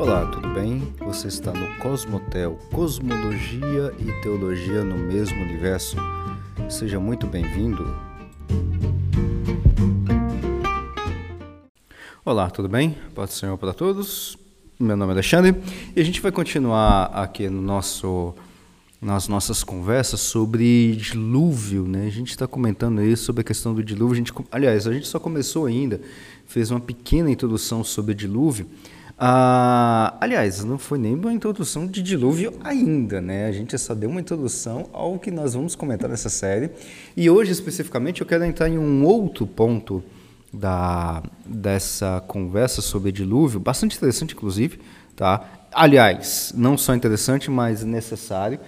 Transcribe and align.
Olá, 0.00 0.24
tudo 0.24 0.48
bem? 0.54 0.94
Você 1.00 1.28
está 1.28 1.52
no 1.52 1.76
Cosmotel, 1.76 2.58
Cosmologia 2.72 3.94
e 3.98 4.22
Teologia 4.22 4.82
no 4.82 4.96
mesmo 4.96 5.38
universo. 5.42 5.94
Seja 6.70 6.98
muito 6.98 7.26
bem-vindo. 7.26 7.84
Olá, 12.24 12.48
tudo 12.48 12.66
bem? 12.66 12.96
Pode 13.14 13.34
Senhor 13.34 13.58
para 13.58 13.74
todos. 13.74 14.38
Meu 14.78 14.96
nome 14.96 15.10
é 15.10 15.16
Alexandre 15.16 15.54
e 15.94 16.00
a 16.00 16.02
gente 16.02 16.22
vai 16.22 16.32
continuar 16.32 17.10
aqui 17.12 17.50
no 17.50 17.60
nosso 17.60 18.34
nas 19.02 19.28
nossas 19.28 19.62
conversas 19.62 20.20
sobre 20.20 20.96
dilúvio, 20.96 21.86
né? 21.86 22.06
A 22.06 22.10
gente 22.10 22.30
está 22.30 22.46
comentando 22.46 23.00
aí 23.00 23.14
sobre 23.18 23.42
a 23.42 23.44
questão 23.44 23.74
do 23.74 23.84
dilúvio. 23.84 24.14
A 24.14 24.16
gente, 24.16 24.32
aliás, 24.50 24.86
a 24.86 24.94
gente 24.94 25.06
só 25.06 25.18
começou 25.18 25.66
ainda, 25.66 26.00
fez 26.46 26.70
uma 26.70 26.80
pequena 26.80 27.30
introdução 27.30 27.84
sobre 27.84 28.14
dilúvio. 28.14 28.66
Ah, 29.22 30.16
aliás, 30.18 30.64
não 30.64 30.78
foi 30.78 30.98
nem 30.98 31.14
uma 31.14 31.30
introdução 31.30 31.86
de 31.86 32.02
dilúvio 32.02 32.54
ainda, 32.64 33.20
né? 33.20 33.48
A 33.48 33.52
gente 33.52 33.76
só 33.76 33.94
deu 33.94 34.08
uma 34.08 34.18
introdução 34.18 34.88
ao 34.94 35.18
que 35.18 35.30
nós 35.30 35.52
vamos 35.52 35.76
comentar 35.76 36.08
nessa 36.08 36.30
série. 36.30 36.70
E 37.14 37.28
hoje, 37.28 37.52
especificamente, 37.52 38.22
eu 38.22 38.26
quero 38.26 38.44
entrar 38.44 38.66
em 38.70 38.78
um 38.78 39.04
outro 39.04 39.46
ponto 39.46 40.02
da, 40.50 41.22
dessa 41.44 42.24
conversa 42.26 42.80
sobre 42.80 43.12
dilúvio, 43.12 43.60
bastante 43.60 43.94
interessante, 43.98 44.32
inclusive, 44.32 44.80
tá? 45.14 45.66
Aliás, 45.70 46.54
não 46.56 46.78
só 46.78 46.94
interessante, 46.94 47.50
mas 47.50 47.84
necessário 47.84 48.58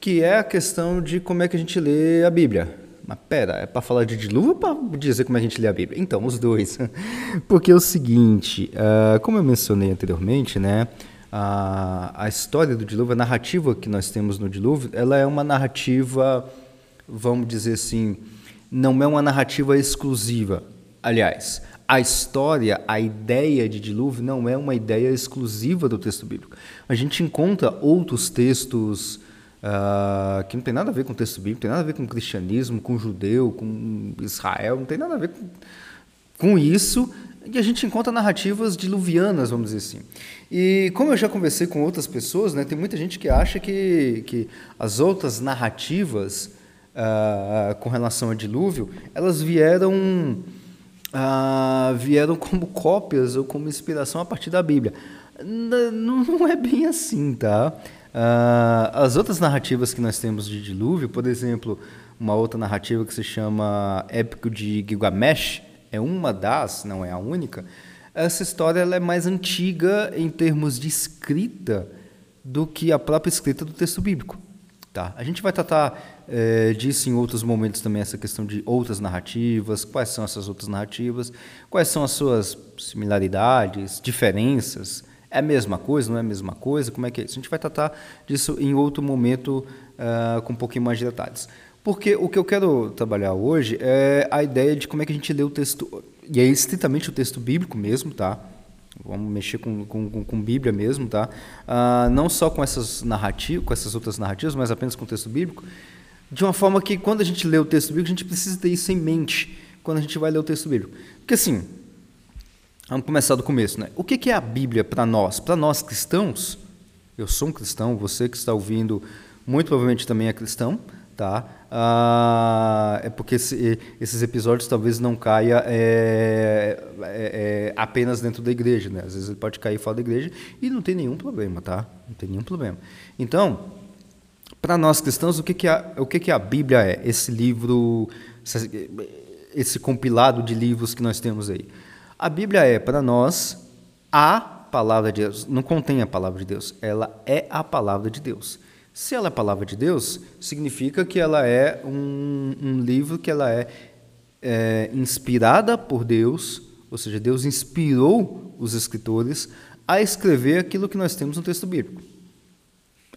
que 0.00 0.20
é 0.20 0.36
a 0.36 0.42
questão 0.42 1.00
de 1.00 1.20
como 1.20 1.44
é 1.44 1.48
que 1.48 1.54
a 1.54 1.58
gente 1.60 1.78
lê 1.78 2.24
a 2.24 2.30
Bíblia. 2.30 2.81
Mas 3.12 3.18
pera, 3.28 3.52
é 3.58 3.66
para 3.66 3.82
falar 3.82 4.04
de 4.04 4.16
dilúvio 4.16 4.50
ou 4.50 4.54
para 4.54 4.74
dizer 4.96 5.24
como 5.24 5.36
a 5.36 5.40
gente 5.40 5.60
lê 5.60 5.68
a 5.68 5.72
Bíblia? 5.72 6.00
Então, 6.00 6.24
os 6.24 6.38
dois. 6.38 6.78
Porque 7.46 7.70
é 7.70 7.74
o 7.74 7.80
seguinte, 7.80 8.70
uh, 8.72 9.20
como 9.20 9.36
eu 9.36 9.42
mencionei 9.42 9.90
anteriormente, 9.90 10.58
né, 10.58 10.88
a 11.30 12.26
história 12.26 12.74
do 12.74 12.86
dilúvio, 12.86 13.12
a 13.12 13.16
narrativa 13.16 13.74
que 13.74 13.86
nós 13.86 14.10
temos 14.10 14.38
no 14.38 14.48
dilúvio, 14.48 14.88
ela 14.94 15.16
é 15.18 15.26
uma 15.26 15.44
narrativa, 15.44 16.50
vamos 17.06 17.46
dizer 17.48 17.74
assim, 17.74 18.16
não 18.70 19.02
é 19.02 19.06
uma 19.06 19.20
narrativa 19.20 19.76
exclusiva. 19.76 20.62
Aliás, 21.02 21.60
a 21.86 22.00
história, 22.00 22.80
a 22.88 22.98
ideia 22.98 23.68
de 23.68 23.78
dilúvio 23.78 24.22
não 24.22 24.48
é 24.48 24.56
uma 24.56 24.74
ideia 24.74 25.10
exclusiva 25.10 25.86
do 25.86 25.98
texto 25.98 26.24
bíblico. 26.24 26.56
A 26.88 26.94
gente 26.94 27.22
encontra 27.22 27.78
outros 27.82 28.30
textos 28.30 29.20
uh, 29.62 30.46
que 30.48 30.56
não 30.56 30.62
tem 30.62 30.74
nada 30.74 30.90
a 30.90 30.92
ver 30.92 31.04
com 31.04 31.12
o 31.12 31.14
texto 31.14 31.40
bíblico, 31.40 31.56
não 31.56 31.60
tem 31.60 31.70
nada 31.70 31.82
a 31.82 31.86
ver 31.86 31.94
com 31.94 32.02
o 32.02 32.08
cristianismo, 32.08 32.80
com 32.80 32.94
o 32.94 32.98
judeu, 32.98 33.52
com 33.52 34.12
Israel, 34.20 34.76
não 34.76 34.84
tem 34.84 34.98
nada 34.98 35.14
a 35.14 35.18
ver 35.18 35.28
com, 35.28 35.48
com 36.38 36.58
isso. 36.58 37.12
E 37.44 37.58
a 37.58 37.62
gente 37.62 37.84
encontra 37.84 38.12
narrativas 38.12 38.76
diluvianas, 38.76 39.50
vamos 39.50 39.72
dizer 39.72 39.78
assim. 39.78 40.04
E 40.50 40.92
como 40.94 41.12
eu 41.12 41.16
já 41.16 41.28
conversei 41.28 41.66
com 41.66 41.82
outras 41.82 42.06
pessoas, 42.06 42.54
né, 42.54 42.64
tem 42.64 42.78
muita 42.78 42.96
gente 42.96 43.18
que 43.18 43.28
acha 43.28 43.58
que, 43.58 44.22
que 44.26 44.48
as 44.78 45.00
outras 45.00 45.40
narrativas 45.40 46.50
uh, 46.94 47.74
com 47.80 47.88
relação 47.88 48.28
ao 48.28 48.34
dilúvio, 48.34 48.90
elas 49.12 49.42
vieram, 49.42 49.92
uh, 51.12 51.96
vieram 51.96 52.36
como 52.36 52.66
cópias 52.68 53.34
ou 53.34 53.44
como 53.44 53.68
inspiração 53.68 54.20
a 54.20 54.24
partir 54.24 54.50
da 54.50 54.62
Bíblia. 54.62 54.92
Não, 55.44 56.22
não 56.24 56.46
é 56.46 56.54
bem 56.54 56.86
assim, 56.86 57.34
tá? 57.34 57.72
Uh, 58.14 58.92
as 58.92 59.16
outras 59.16 59.40
narrativas 59.40 59.94
que 59.94 60.00
nós 60.00 60.18
temos 60.18 60.46
de 60.46 60.62
dilúvio, 60.62 61.08
por 61.08 61.26
exemplo, 61.26 61.78
uma 62.20 62.34
outra 62.34 62.58
narrativa 62.58 63.04
que 63.04 63.14
se 63.14 63.24
chama 63.24 64.04
Épico 64.08 64.50
de 64.50 64.84
Gilgamesh, 64.86 65.62
é 65.90 65.98
uma 65.98 66.32
das, 66.32 66.84
não 66.84 67.04
é 67.04 67.10
a 67.10 67.18
única. 67.18 67.64
Essa 68.14 68.42
história 68.42 68.80
é 68.80 69.00
mais 69.00 69.26
antiga 69.26 70.12
em 70.14 70.28
termos 70.28 70.78
de 70.78 70.88
escrita 70.88 71.88
do 72.44 72.66
que 72.66 72.92
a 72.92 72.98
própria 72.98 73.30
escrita 73.30 73.64
do 73.64 73.72
texto 73.72 74.02
bíblico. 74.02 74.38
Tá? 74.92 75.14
A 75.16 75.24
gente 75.24 75.40
vai 75.40 75.52
tratar 75.52 76.22
é, 76.28 76.74
disso 76.74 77.08
em 77.08 77.14
outros 77.14 77.42
momentos 77.42 77.80
também, 77.80 78.02
essa 78.02 78.18
questão 78.18 78.44
de 78.44 78.62
outras 78.66 79.00
narrativas, 79.00 79.86
quais 79.86 80.10
são 80.10 80.22
essas 80.22 80.48
outras 80.48 80.68
narrativas, 80.68 81.32
quais 81.70 81.88
são 81.88 82.04
as 82.04 82.10
suas 82.10 82.58
similaridades, 82.76 84.00
diferenças, 84.02 85.02
é 85.32 85.38
a 85.38 85.42
mesma 85.42 85.78
coisa, 85.78 86.10
não 86.10 86.18
é 86.18 86.20
a 86.20 86.24
mesma 86.24 86.52
coisa? 86.52 86.90
Como 86.90 87.06
é 87.06 87.10
que 87.10 87.20
é 87.20 87.24
isso? 87.24 87.34
A 87.34 87.36
gente 87.36 87.48
vai 87.48 87.58
tratar 87.58 87.98
disso 88.26 88.56
em 88.60 88.74
outro 88.74 89.02
momento 89.02 89.64
uh, 89.98 90.42
com 90.42 90.52
um 90.52 90.56
pouquinho 90.56 90.84
mais 90.84 90.98
de 90.98 91.06
detalhes. 91.06 91.48
Porque 91.82 92.14
o 92.14 92.28
que 92.28 92.38
eu 92.38 92.44
quero 92.44 92.90
trabalhar 92.90 93.32
hoje 93.32 93.78
é 93.80 94.28
a 94.30 94.42
ideia 94.42 94.76
de 94.76 94.86
como 94.86 95.02
é 95.02 95.06
que 95.06 95.12
a 95.12 95.14
gente 95.14 95.32
lê 95.32 95.42
o 95.42 95.50
texto, 95.50 96.04
e 96.30 96.38
é 96.38 96.44
estritamente 96.44 97.08
o 97.08 97.12
texto 97.12 97.40
bíblico 97.40 97.76
mesmo, 97.76 98.12
tá? 98.12 98.38
Vamos 99.02 99.32
mexer 99.32 99.56
com, 99.56 99.84
com, 99.86 100.22
com 100.22 100.40
Bíblia 100.40 100.70
mesmo, 100.70 101.08
tá? 101.08 101.28
Uh, 101.66 102.10
não 102.10 102.28
só 102.28 102.50
com 102.50 102.62
essas 102.62 103.02
narrativas, 103.02 103.64
com 103.64 103.72
essas 103.72 103.94
outras 103.94 104.18
narrativas, 104.18 104.54
mas 104.54 104.70
apenas 104.70 104.94
com 104.94 105.04
o 105.04 105.08
texto 105.08 105.30
bíblico, 105.30 105.64
de 106.30 106.44
uma 106.44 106.52
forma 106.52 106.80
que 106.80 106.98
quando 106.98 107.22
a 107.22 107.24
gente 107.24 107.48
lê 107.48 107.58
o 107.58 107.64
texto 107.64 107.88
bíblico, 107.88 108.08
a 108.08 108.10
gente 108.10 108.24
precisa 108.24 108.58
ter 108.58 108.68
isso 108.68 108.92
em 108.92 108.96
mente 108.96 109.58
quando 109.82 109.98
a 109.98 110.00
gente 110.02 110.18
vai 110.18 110.30
ler 110.30 110.38
o 110.38 110.42
texto 110.42 110.68
bíblico. 110.68 110.94
Porque 111.20 111.34
assim, 111.34 111.64
Vamos 112.92 113.06
começar 113.06 113.36
do 113.36 113.42
começo, 113.42 113.80
né? 113.80 113.88
O 113.96 114.04
que 114.04 114.28
é 114.28 114.34
a 114.34 114.40
Bíblia 114.40 114.84
para 114.84 115.06
nós? 115.06 115.40
Para 115.40 115.56
nós 115.56 115.80
cristãos, 115.80 116.58
eu 117.16 117.26
sou 117.26 117.48
um 117.48 117.52
cristão, 117.52 117.96
você 117.96 118.28
que 118.28 118.36
está 118.36 118.52
ouvindo, 118.52 119.02
muito 119.46 119.68
provavelmente 119.68 120.06
também 120.06 120.28
é 120.28 120.32
cristão, 120.34 120.78
tá? 121.16 121.48
Ah, 121.70 123.00
é 123.02 123.08
porque 123.08 123.36
esse, 123.36 123.78
esses 123.98 124.22
episódios 124.22 124.68
talvez 124.68 124.98
não 124.98 125.16
caia 125.16 125.64
é, 125.64 126.84
é, 127.00 127.70
é, 127.72 127.74
apenas 127.76 128.20
dentro 128.20 128.42
da 128.42 128.50
igreja, 128.50 128.90
né? 128.90 129.04
Às 129.06 129.14
vezes 129.14 129.30
ele 129.30 129.38
pode 129.38 129.58
cair 129.58 129.78
fora 129.78 129.94
da 129.94 130.02
igreja 130.02 130.30
e 130.60 130.68
não 130.68 130.82
tem 130.82 130.94
nenhum 130.94 131.16
problema, 131.16 131.62
tá? 131.62 131.86
Não 132.06 132.14
tem 132.14 132.28
nenhum 132.28 132.42
problema. 132.42 132.76
Então, 133.18 133.72
para 134.60 134.76
nós 134.76 135.00
cristãos, 135.00 135.38
o 135.38 135.42
que 135.42 135.54
que 135.54 135.66
a, 135.66 135.94
o 135.96 136.04
que 136.04 136.20
que 136.20 136.30
a 136.30 136.38
Bíblia 136.38 136.82
é? 136.82 137.00
Esse 137.02 137.30
livro, 137.30 138.10
esse 139.54 139.78
compilado 139.78 140.42
de 140.42 140.54
livros 140.54 140.94
que 140.94 141.02
nós 141.02 141.20
temos 141.20 141.48
aí. 141.48 141.66
A 142.22 142.28
Bíblia 142.28 142.60
é 142.60 142.78
para 142.78 143.02
nós 143.02 143.68
a 144.12 144.40
palavra 144.40 145.10
de 145.10 145.22
Deus. 145.22 145.44
Não 145.44 145.60
contém 145.60 146.02
a 146.02 146.06
palavra 146.06 146.38
de 146.38 146.44
Deus, 146.44 146.72
ela 146.80 147.20
é 147.26 147.46
a 147.50 147.64
palavra 147.64 148.08
de 148.08 148.20
Deus. 148.20 148.60
Se 148.94 149.16
ela 149.16 149.26
é 149.26 149.28
a 149.28 149.32
palavra 149.32 149.66
de 149.66 149.74
Deus, 149.74 150.20
significa 150.40 151.04
que 151.04 151.18
ela 151.18 151.44
é 151.44 151.82
um, 151.84 152.54
um 152.62 152.80
livro 152.80 153.18
que 153.18 153.28
ela 153.28 153.50
é, 153.50 153.66
é 154.40 154.88
inspirada 154.94 155.76
por 155.76 156.04
Deus, 156.04 156.62
ou 156.88 156.96
seja, 156.96 157.18
Deus 157.18 157.44
inspirou 157.44 158.54
os 158.56 158.72
escritores 158.72 159.48
a 159.88 160.00
escrever 160.00 160.60
aquilo 160.60 160.88
que 160.88 160.96
nós 160.96 161.16
temos 161.16 161.36
no 161.36 161.42
texto 161.42 161.66
bíblico. 161.66 162.02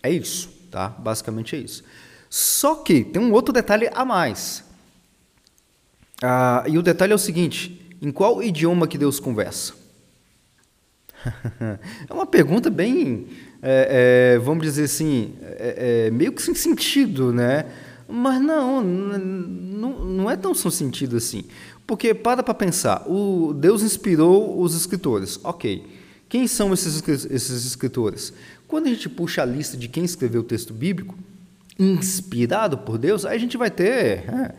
É 0.01 0.09
isso, 0.09 0.49
tá? 0.71 0.89
Basicamente 0.89 1.55
é 1.55 1.59
isso. 1.59 1.83
Só 2.27 2.73
que 2.77 3.03
tem 3.03 3.21
um 3.21 3.33
outro 3.33 3.53
detalhe 3.53 3.87
a 3.93 4.03
mais. 4.03 4.63
Ah, 6.23 6.63
e 6.65 6.75
o 6.75 6.81
detalhe 6.81 7.11
é 7.11 7.15
o 7.15 7.19
seguinte: 7.19 7.84
em 8.05 8.11
qual 8.11 8.43
idioma 8.43 8.87
que 8.87 8.99
Deus 8.99 9.19
conversa? 9.19 9.73
é 12.07 12.13
uma 12.13 12.27
pergunta 12.27 12.69
bem, 12.69 13.25
é, 13.63 14.35
é, 14.35 14.39
vamos 14.39 14.63
dizer 14.63 14.83
assim, 14.83 15.33
é, 15.41 16.05
é, 16.05 16.11
meio 16.11 16.31
que 16.31 16.39
sem 16.39 16.53
sentido, 16.53 17.33
né? 17.33 17.65
Mas 18.07 18.39
não, 18.39 18.83
não, 18.83 20.05
não 20.05 20.29
é 20.29 20.37
tão 20.37 20.53
sem 20.53 20.69
sentido 20.69 21.17
assim. 21.17 21.45
Porque 21.87 22.13
para 22.13 22.43
para 22.43 22.53
pensar, 22.53 23.09
o 23.09 23.53
Deus 23.53 23.81
inspirou 23.81 24.61
os 24.61 24.75
escritores. 24.75 25.39
Ok, 25.43 25.83
quem 26.29 26.45
são 26.45 26.71
esses, 26.75 27.01
esses 27.07 27.65
escritores? 27.65 28.31
Quando 28.67 28.85
a 28.85 28.89
gente 28.89 29.09
puxa 29.09 29.41
a 29.41 29.45
lista 29.45 29.75
de 29.75 29.87
quem 29.87 30.05
escreveu 30.05 30.41
o 30.41 30.43
texto 30.43 30.75
bíblico, 30.75 31.17
inspirado 31.79 32.77
por 32.77 32.99
Deus, 32.99 33.25
aí 33.25 33.35
a 33.35 33.39
gente 33.39 33.57
vai 33.57 33.71
ter, 33.71 33.89
é, 34.29 34.55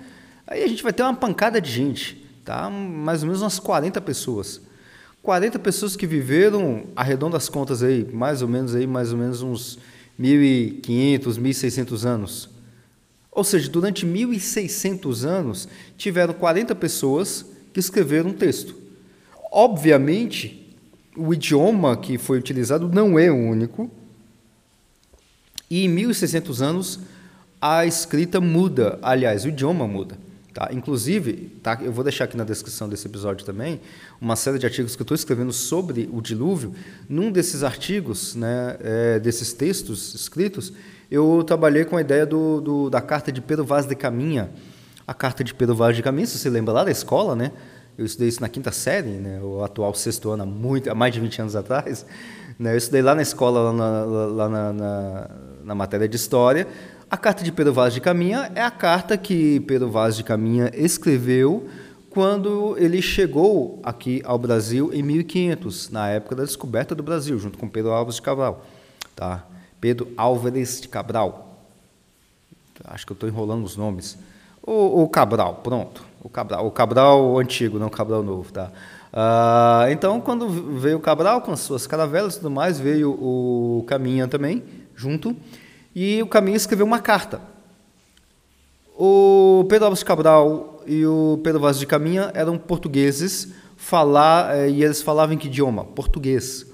aí 0.48 0.64
a 0.64 0.66
gente 0.66 0.82
vai 0.82 0.92
ter 0.92 1.04
uma 1.04 1.14
pancada 1.14 1.60
de 1.60 1.70
gente 1.70 2.25
tá? 2.46 2.70
mais 2.70 3.22
ou 3.22 3.26
menos 3.26 3.42
umas 3.42 3.58
40 3.58 4.00
pessoas. 4.00 4.60
40 5.22 5.58
pessoas 5.58 5.96
que 5.96 6.06
viveram, 6.06 6.84
arredondando 6.94 7.36
as 7.36 7.48
contas 7.48 7.82
aí, 7.82 8.06
mais 8.12 8.40
ou 8.40 8.48
menos 8.48 8.74
aí, 8.76 8.86
mais 8.86 9.12
ou 9.12 9.18
menos 9.18 9.42
uns 9.42 9.78
1.500, 10.18 11.38
1.600 11.38 12.04
anos. 12.04 12.48
Ou 13.32 13.42
seja, 13.42 13.68
durante 13.68 14.06
1.600 14.06 15.24
anos, 15.24 15.68
tiveram 15.98 16.32
40 16.32 16.74
pessoas 16.76 17.44
que 17.72 17.80
escreveram 17.80 18.30
um 18.30 18.32
texto. 18.32 18.74
Obviamente, 19.52 20.74
o 21.16 21.34
idioma 21.34 21.96
que 21.96 22.16
foi 22.16 22.38
utilizado 22.38 22.88
não 22.88 23.18
é 23.18 23.30
o 23.30 23.36
único, 23.36 23.90
e 25.68 25.84
em 25.84 25.94
1.600 25.94 26.60
anos 26.60 27.00
a 27.60 27.84
escrita 27.84 28.40
muda, 28.40 28.98
aliás, 29.02 29.44
o 29.44 29.48
idioma 29.48 29.88
muda. 29.88 30.16
Tá? 30.56 30.70
Inclusive, 30.72 31.52
tá, 31.62 31.78
eu 31.82 31.92
vou 31.92 32.02
deixar 32.02 32.24
aqui 32.24 32.34
na 32.34 32.42
descrição 32.42 32.88
desse 32.88 33.06
episódio 33.06 33.44
também 33.44 33.78
uma 34.18 34.34
série 34.36 34.58
de 34.58 34.64
artigos 34.64 34.96
que 34.96 35.02
eu 35.02 35.04
estou 35.04 35.14
escrevendo 35.14 35.52
sobre 35.52 36.08
o 36.10 36.22
dilúvio. 36.22 36.72
Num 37.06 37.30
desses 37.30 37.62
artigos, 37.62 38.34
né, 38.34 38.74
é, 38.80 39.18
desses 39.20 39.52
textos 39.52 40.14
escritos, 40.14 40.72
eu 41.10 41.44
trabalhei 41.46 41.84
com 41.84 41.98
a 41.98 42.00
ideia 42.00 42.24
do, 42.24 42.62
do, 42.62 42.88
da 42.88 43.02
carta 43.02 43.30
de 43.30 43.42
Pedro 43.42 43.66
Vaz 43.66 43.84
de 43.84 43.94
Caminha. 43.94 44.48
A 45.06 45.12
carta 45.12 45.44
de 45.44 45.52
Pedro 45.52 45.74
Vaz 45.74 45.94
de 45.94 46.02
Caminha, 46.02 46.26
se 46.26 46.38
você 46.38 46.48
lembra 46.48 46.72
lá 46.72 46.84
da 46.84 46.90
escola, 46.90 47.36
né? 47.36 47.52
eu 47.98 48.06
estudei 48.06 48.28
isso 48.28 48.40
na 48.40 48.48
quinta 48.48 48.72
série, 48.72 49.10
né, 49.10 49.40
o 49.42 49.62
atual 49.62 49.94
sexto 49.94 50.30
ano, 50.30 50.42
há, 50.42 50.46
muito, 50.46 50.90
há 50.90 50.94
mais 50.94 51.12
de 51.12 51.20
20 51.20 51.42
anos 51.42 51.56
atrás. 51.56 52.06
Né, 52.58 52.72
eu 52.72 52.78
estudei 52.78 53.02
lá 53.02 53.14
na 53.14 53.20
escola, 53.20 53.60
lá 53.60 53.72
na, 53.74 54.04
lá 54.04 54.48
na, 54.48 54.72
na, 54.72 55.30
na 55.64 55.74
matéria 55.74 56.08
de 56.08 56.16
História. 56.16 56.66
A 57.08 57.16
carta 57.16 57.44
de 57.44 57.52
Pedro 57.52 57.72
Vaz 57.72 57.94
de 57.94 58.00
Caminha 58.00 58.50
é 58.56 58.60
a 58.60 58.70
carta 58.70 59.16
que 59.16 59.60
Pedro 59.60 59.88
Vaz 59.88 60.16
de 60.16 60.24
Caminha 60.24 60.72
escreveu 60.74 61.68
quando 62.10 62.76
ele 62.78 63.00
chegou 63.00 63.78
aqui 63.84 64.20
ao 64.24 64.36
Brasil 64.36 64.90
em 64.92 65.04
1500, 65.04 65.90
na 65.90 66.08
época 66.08 66.34
da 66.34 66.42
descoberta 66.42 66.96
do 66.96 67.04
Brasil, 67.04 67.38
junto 67.38 67.58
com 67.58 67.68
Pedro 67.68 67.92
Álvares 67.92 68.16
de 68.16 68.22
Cabral. 68.22 68.66
Tá? 69.14 69.44
Pedro 69.80 70.08
Álvares 70.16 70.80
de 70.80 70.88
Cabral. 70.88 71.62
Acho 72.86 73.06
que 73.06 73.12
eu 73.12 73.14
estou 73.14 73.28
enrolando 73.28 73.64
os 73.64 73.76
nomes. 73.76 74.18
O, 74.60 75.04
o, 75.04 75.08
Cabral, 75.08 75.60
pronto. 75.62 76.04
O 76.20 76.28
Cabral, 76.28 76.66
o 76.66 76.72
Cabral 76.72 77.38
antigo, 77.38 77.78
não 77.78 77.86
o 77.86 77.90
Cabral 77.90 78.24
novo. 78.24 78.52
Tá? 78.52 78.72
Uh, 79.12 79.92
então, 79.92 80.20
quando 80.20 80.48
veio 80.48 80.96
o 80.96 81.00
Cabral 81.00 81.40
com 81.40 81.52
as 81.52 81.60
suas 81.60 81.86
caravelas 81.86 82.34
e 82.34 82.38
tudo 82.38 82.50
mais, 82.50 82.80
veio 82.80 83.12
o 83.12 83.84
Caminha 83.86 84.26
também, 84.26 84.64
junto. 84.96 85.36
E 85.98 86.22
o 86.22 86.26
Caminha 86.26 86.58
escreveu 86.58 86.84
uma 86.84 87.00
carta. 87.00 87.40
O 88.98 89.64
Pedro 89.66 89.94
de 89.94 90.04
Cabral 90.04 90.82
e 90.86 91.06
o 91.06 91.40
Pedro 91.42 91.58
Vaz 91.58 91.78
de 91.78 91.86
Caminha 91.86 92.30
eram 92.34 92.58
portugueses, 92.58 93.54
falar, 93.78 94.54
eh, 94.54 94.68
e 94.68 94.84
eles 94.84 95.00
falavam 95.00 95.34
em 95.34 95.38
que 95.38 95.46
idioma? 95.46 95.86
Português. 95.86 96.66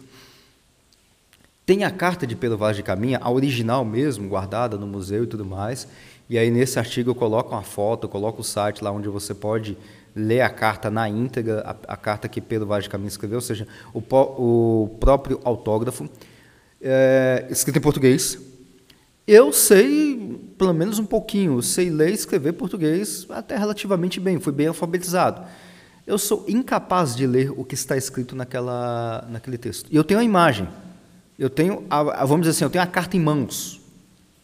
Tem 1.64 1.84
a 1.84 1.90
carta 1.92 2.26
de 2.26 2.34
Pedro 2.34 2.58
Vaz 2.58 2.76
de 2.76 2.82
Caminha, 2.82 3.20
a 3.22 3.30
original 3.30 3.84
mesmo, 3.84 4.28
guardada 4.28 4.76
no 4.76 4.88
museu 4.88 5.22
e 5.22 5.26
tudo 5.28 5.44
mais. 5.44 5.86
E 6.28 6.36
aí 6.36 6.50
nesse 6.50 6.80
artigo 6.80 7.10
eu 7.10 7.14
coloco 7.14 7.52
uma 7.52 7.62
foto, 7.62 8.08
coloco 8.08 8.40
o 8.40 8.44
site 8.44 8.82
lá 8.82 8.90
onde 8.90 9.08
você 9.08 9.32
pode 9.32 9.78
ler 10.16 10.40
a 10.40 10.50
carta 10.50 10.90
na 10.90 11.08
íntegra, 11.08 11.60
a, 11.64 11.94
a 11.94 11.96
carta 11.96 12.28
que 12.28 12.40
Pedro 12.40 12.66
Vaz 12.66 12.82
de 12.82 12.90
Caminha 12.90 13.08
escreveu, 13.08 13.36
ou 13.36 13.42
seja, 13.42 13.68
o, 13.94 14.00
o 14.00 14.96
próprio 14.98 15.40
autógrafo, 15.44 16.10
é, 16.80 17.46
escrito 17.48 17.78
em 17.78 17.82
português. 17.82 18.50
Eu 19.26 19.52
sei 19.52 20.40
pelo 20.62 20.72
menos 20.72 20.98
um 20.98 21.04
pouquinho, 21.04 21.60
sei 21.60 21.90
ler 21.90 22.10
e 22.10 22.14
escrever 22.14 22.52
português 22.52 23.26
até 23.30 23.56
relativamente 23.56 24.20
bem, 24.20 24.38
fui 24.38 24.52
bem 24.52 24.68
alfabetizado. 24.68 25.42
Eu 26.06 26.18
sou 26.18 26.44
incapaz 26.48 27.16
de 27.16 27.26
ler 27.26 27.50
o 27.56 27.64
que 27.64 27.74
está 27.74 27.96
escrito 27.96 28.36
naquela, 28.36 29.26
naquele 29.28 29.58
texto. 29.58 29.88
E 29.90 29.96
eu 29.96 30.04
tenho 30.04 30.20
a 30.20 30.24
imagem. 30.24 30.68
Eu 31.38 31.50
tenho, 31.50 31.84
a, 31.90 32.24
vamos 32.24 32.46
dizer 32.46 32.50
assim, 32.50 32.64
eu 32.64 32.70
tenho 32.70 32.84
a 32.84 32.86
carta 32.86 33.16
em 33.16 33.20
mãos, 33.20 33.80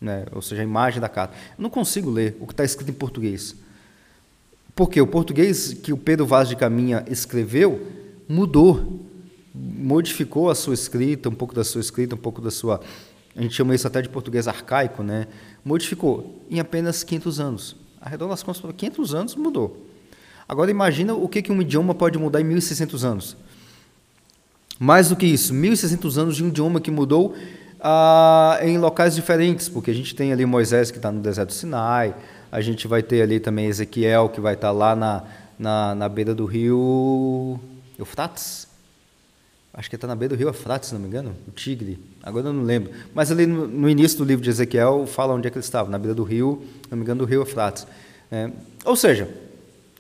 né? 0.00 0.25
ou 0.32 0.42
seja, 0.42 0.62
a 0.62 0.64
imagem 0.64 1.00
da 1.00 1.08
carta. 1.08 1.34
Eu 1.56 1.62
não 1.62 1.70
consigo 1.70 2.10
ler 2.10 2.36
o 2.40 2.46
que 2.46 2.52
está 2.52 2.64
escrito 2.64 2.90
em 2.90 2.94
português. 2.94 3.54
Porque 4.74 5.00
o 5.00 5.06
português 5.06 5.72
que 5.72 5.92
o 5.92 5.96
Pedro 5.96 6.26
Vaz 6.26 6.48
de 6.48 6.56
Caminha 6.56 7.04
escreveu 7.08 7.86
mudou, 8.28 9.04
modificou 9.54 10.50
a 10.50 10.54
sua 10.54 10.74
escrita, 10.74 11.28
um 11.28 11.34
pouco 11.34 11.54
da 11.54 11.64
sua 11.64 11.81
escrita, 11.81 12.14
um 12.14 12.19
pouco 12.19 12.40
da 12.40 12.50
sua 12.50 12.81
a 13.38 13.40
gente 13.40 13.55
chama 13.55 13.73
isso 13.73 13.87
até 13.87 14.02
de 14.02 14.08
português 14.08 14.49
arcaico, 14.49 15.00
né? 15.00 15.29
modificou 15.64 16.43
em 16.50 16.58
apenas 16.58 17.05
500 17.05 17.38
anos. 17.38 17.76
Arredonda 18.00 18.35
as 18.35 18.43
contas 18.43 18.61
para 18.61 18.73
500 18.73 19.14
anos, 19.14 19.37
mudou. 19.37 19.87
Agora 20.49 20.73
imagina 20.73 21.14
o 21.14 21.29
que, 21.29 21.40
que 21.40 21.52
um 21.52 21.62
idioma 21.62 21.94
pode 21.94 22.19
mudar 22.19 22.40
em 22.40 22.44
1.600 22.44 23.05
anos. 23.05 23.37
Mais 24.76 25.11
do 25.11 25.17
que 25.17 25.25
isso, 25.25 25.55
1.600 25.55 26.17
anos 26.17 26.37
de 26.37 26.43
um 26.43 26.49
idioma 26.49 26.81
que 26.81 26.90
mudou 26.90 27.37
ah, 27.81 28.58
em 28.62 28.76
locais 28.76 29.14
diferentes, 29.14 29.69
porque 29.69 29.93
a 29.93 29.94
gente 29.94 30.17
tem 30.17 30.32
ali 30.32 30.44
Moisés 30.44 30.91
que 30.91 30.99
está 30.99 31.12
no 31.12 31.20
deserto 31.20 31.50
do 31.50 31.55
Sinai, 31.55 32.17
a 32.50 32.61
gente 32.61 32.88
vai 32.88 33.05
ter 33.05 33.23
ali 33.23 33.38
também 33.38 33.67
Ezequiel 33.67 34.29
que 34.31 34.41
vai 34.41 34.55
estar 34.55 34.69
tá 34.69 34.73
lá 34.73 34.96
na, 34.96 35.23
na, 35.56 35.94
na 35.94 36.08
beira 36.08 36.34
do 36.34 36.44
rio 36.44 37.61
Eufrates, 37.99 38.68
acho 39.78 39.88
que 39.88 39.94
está 39.94 40.08
na 40.08 40.16
beira 40.16 40.34
do 40.34 40.38
rio 40.38 40.48
Afrates, 40.48 40.88
se 40.88 40.94
não 40.94 41.00
me 41.00 41.06
engano, 41.06 41.36
o 41.46 41.52
Tigre, 41.52 42.00
agora 42.20 42.48
eu 42.48 42.52
não 42.52 42.64
lembro. 42.64 42.90
Mas 43.14 43.30
ali 43.30 43.46
no, 43.46 43.69
no, 43.69 43.88
início 43.88 44.19
do 44.19 44.25
livro 44.25 44.42
de 44.42 44.50
Ezequiel 44.50 45.06
fala 45.06 45.32
onde 45.32 45.46
é 45.46 45.50
que 45.50 45.56
ele 45.56 45.64
estava, 45.64 45.88
na 45.88 45.96
beira 45.96 46.16
do 46.16 46.25
rio, 46.25 46.60
se 46.82 46.90
não 46.90 46.98
me 46.98 47.04
engano, 47.04 47.20
do 47.20 47.25
rio 47.25 47.42
Afrates. 47.42 47.86
É, 48.28 48.50
ou 48.84 48.96
seja, 48.96 49.28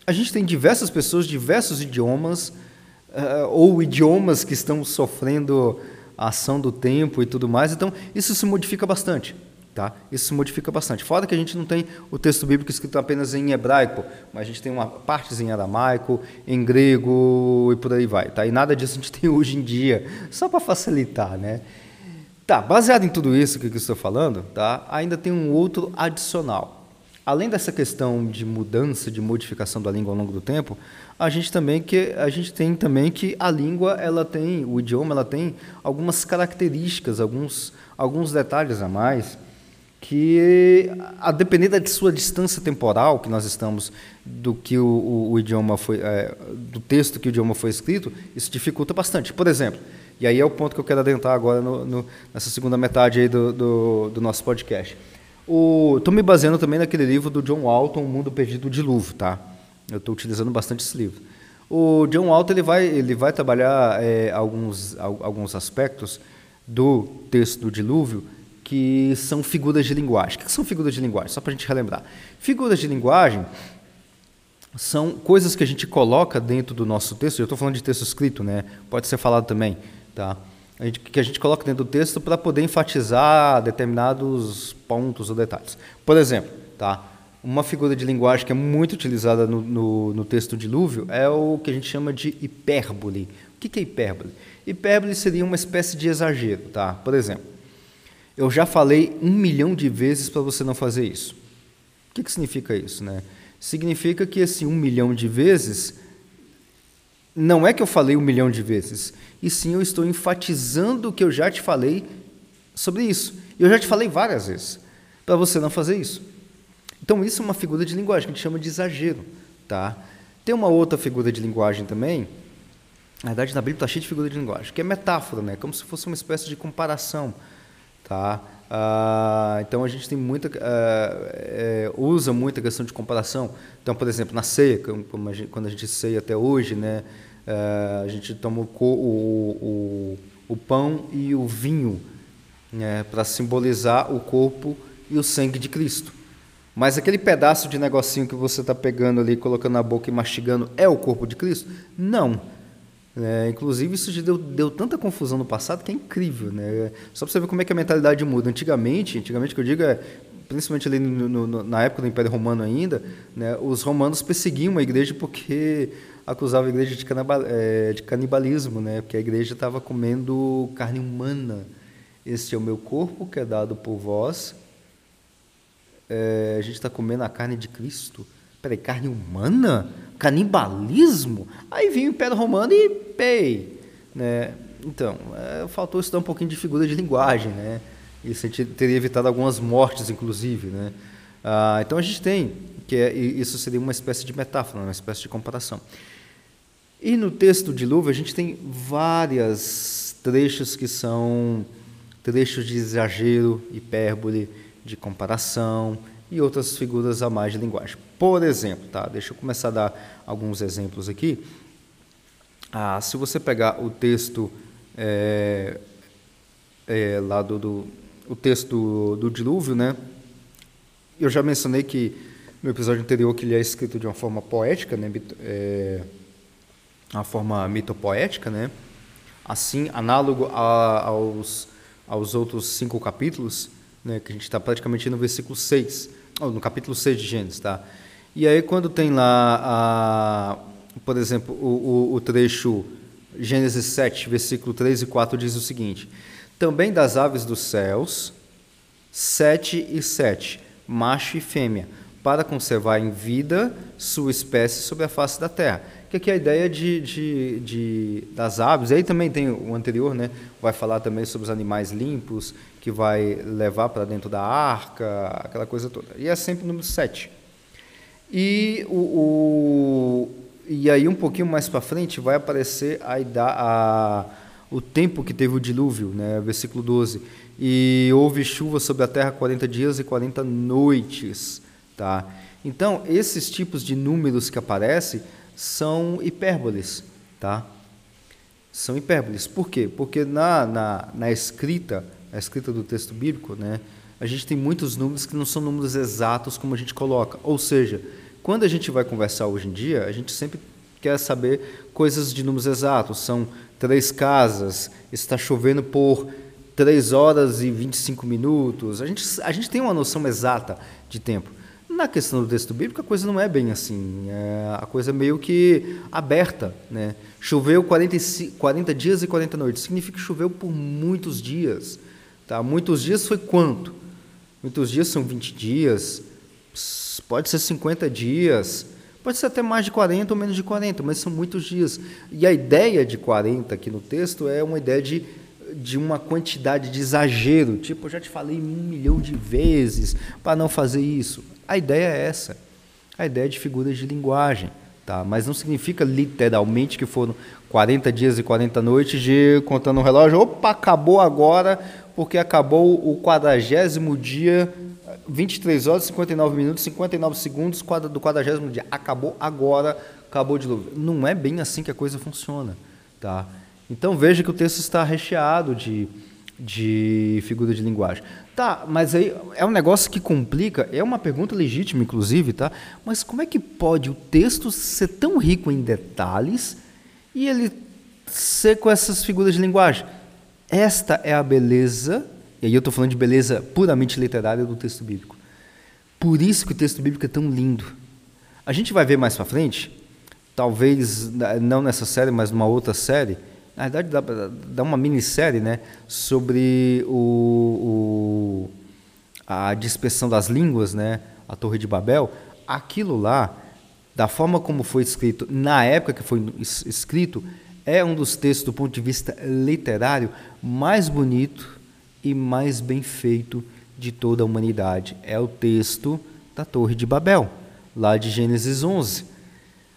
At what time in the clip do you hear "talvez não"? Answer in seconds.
390.56-391.80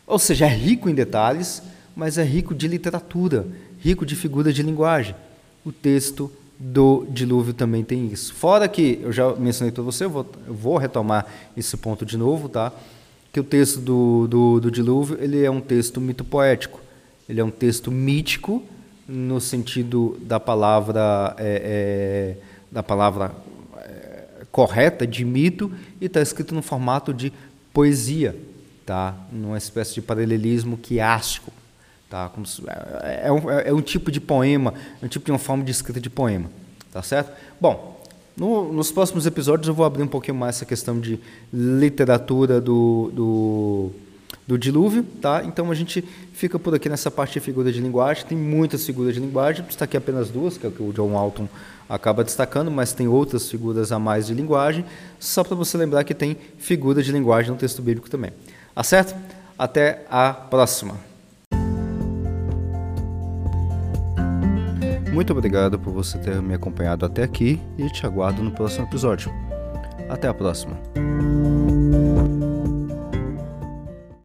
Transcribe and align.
Ou 0.06 0.20
seja, 0.20 0.46
é 0.46 0.50
rico 0.50 0.88
em 0.88 0.94
detalhes, 0.94 1.64
mas 1.96 2.18
é 2.18 2.24
rico 2.24 2.54
de 2.54 2.68
literatura, 2.68 3.48
rico 3.82 4.06
de 4.06 4.16
figuras 4.16 4.56
de 4.56 4.64
linguagem. 4.64 5.16
O 5.66 5.72
texto 5.72 6.32
do 6.58 7.06
dilúvio 7.10 7.54
também 7.54 7.84
tem 7.84 8.08
isso. 8.08 8.34
Fora 8.34 8.68
que, 8.68 9.00
eu 9.02 9.12
já 9.12 9.36
mencionei 9.36 9.72
para 9.72 9.84
você, 9.84 10.06
eu 10.06 10.10
vou, 10.10 10.26
eu 10.48 10.54
vou, 10.54 10.78
retomar 10.78 11.26
esse 11.58 11.76
ponto 11.76 12.06
de 12.06 12.18
novo, 12.18 12.48
tá? 12.48 12.72
que 13.32 13.40
o 13.40 13.44
texto 13.44 13.80
do, 13.80 14.28
do, 14.28 14.60
do 14.60 14.72
dilúvio 14.72 15.18
ele 15.20 15.44
é 15.44 15.50
um 15.50 15.62
texto 15.62 16.02
mitopoético. 16.02 16.80
Ele 17.30 17.40
é 17.40 17.44
um 17.44 17.52
texto 17.52 17.90
mítico, 17.90 18.64
no 19.08 19.40
sentido 19.40 20.18
da 20.22 20.40
palavra 20.40 21.36
é, 21.38 22.38
é, 22.38 22.44
da 22.72 22.84
palavra 22.84 23.34
é, 23.78 24.46
correta 24.52 25.08
de 25.08 25.24
mito 25.24 25.72
e 26.00 26.06
está 26.06 26.22
escrito 26.22 26.54
no 26.54 26.62
formato 26.62 27.14
de 27.14 27.32
poesia, 27.74 28.38
tá? 28.86 29.16
Numa 29.32 29.58
espécie 29.58 29.94
de 29.96 30.02
paralelismo 30.02 30.78
quiástico, 30.78 31.52
tá? 32.12 32.30
Como 32.30 32.46
se, 32.46 32.62
é, 33.02 33.22
é, 33.28 33.32
um, 33.32 33.50
é 33.50 33.74
um 33.74 33.82
tipo 33.82 34.12
de 34.12 34.22
poema, 34.22 34.76
é 35.02 35.06
um 35.06 35.10
tipo 35.10 35.26
de 35.26 35.32
uma 35.32 35.40
forma 35.40 35.64
de 35.64 35.72
escrita 35.72 36.00
de 36.00 36.10
poema, 36.10 36.52
tá 36.92 37.02
certo? 37.02 37.32
Bom, 37.60 38.00
No, 38.38 38.72
nos 38.72 38.92
próximos 38.92 39.26
episódios 39.26 39.68
eu 39.68 39.74
vou 39.74 39.86
abrir 39.86 40.04
um 40.04 40.08
pouquinho 40.08 40.38
mais 40.38 40.56
essa 40.56 40.66
questão 40.66 41.00
de 41.00 41.20
literatura 41.54 42.62
do, 42.62 43.12
do, 43.14 43.92
do 44.48 44.58
dilúvio, 44.58 45.04
tá? 45.22 45.44
Então 45.46 45.70
a 45.70 45.76
gente 45.76 46.02
fica 46.34 46.58
por 46.58 46.74
aqui 46.74 46.90
nessa 46.90 47.12
parte 47.12 47.34
de 47.34 47.40
figura 47.40 47.72
de 47.72 47.82
linguagem. 47.82 48.26
Tem 48.26 48.38
muitas 48.38 48.86
figuras 48.86 49.14
de 49.14 49.20
linguagem, 49.20 49.66
destaquei 49.66 49.98
apenas 49.98 50.30
duas, 50.30 50.58
que 50.58 50.66
é 50.66 50.70
o 50.70 50.72
que 50.72 50.82
o 50.82 50.94
John 50.94 51.12
Walton 51.14 51.48
acaba 51.90 52.24
destacando, 52.24 52.72
mas 52.72 52.94
tem 52.94 53.08
outras 53.08 53.50
figuras 53.50 53.92
a 53.92 54.00
mais 54.00 54.28
de 54.28 54.34
linguagem, 54.34 54.86
só 55.20 55.44
para 55.44 55.56
você 55.56 55.78
lembrar 55.78 56.06
que 56.06 56.14
tem 56.14 56.38
figura 56.58 57.04
de 57.04 57.12
linguagem 57.12 57.52
no 57.52 57.58
texto 57.58 57.82
bíblico 57.82 58.10
também. 58.10 58.32
Acerto? 58.74 59.14
Até 59.58 60.06
a 60.10 60.32
próxima! 60.34 61.11
Muito 65.12 65.34
obrigado 65.34 65.78
por 65.78 65.92
você 65.92 66.18
ter 66.18 66.42
me 66.42 66.54
acompanhado 66.54 67.06
até 67.06 67.24
aqui 67.24 67.60
e 67.78 67.90
te 67.90 68.06
aguardo 68.06 68.42
no 68.42 68.52
próximo 68.52 68.86
episódio. 68.86 69.32
Até 70.10 70.28
a 70.28 70.34
próxima. 70.34 70.78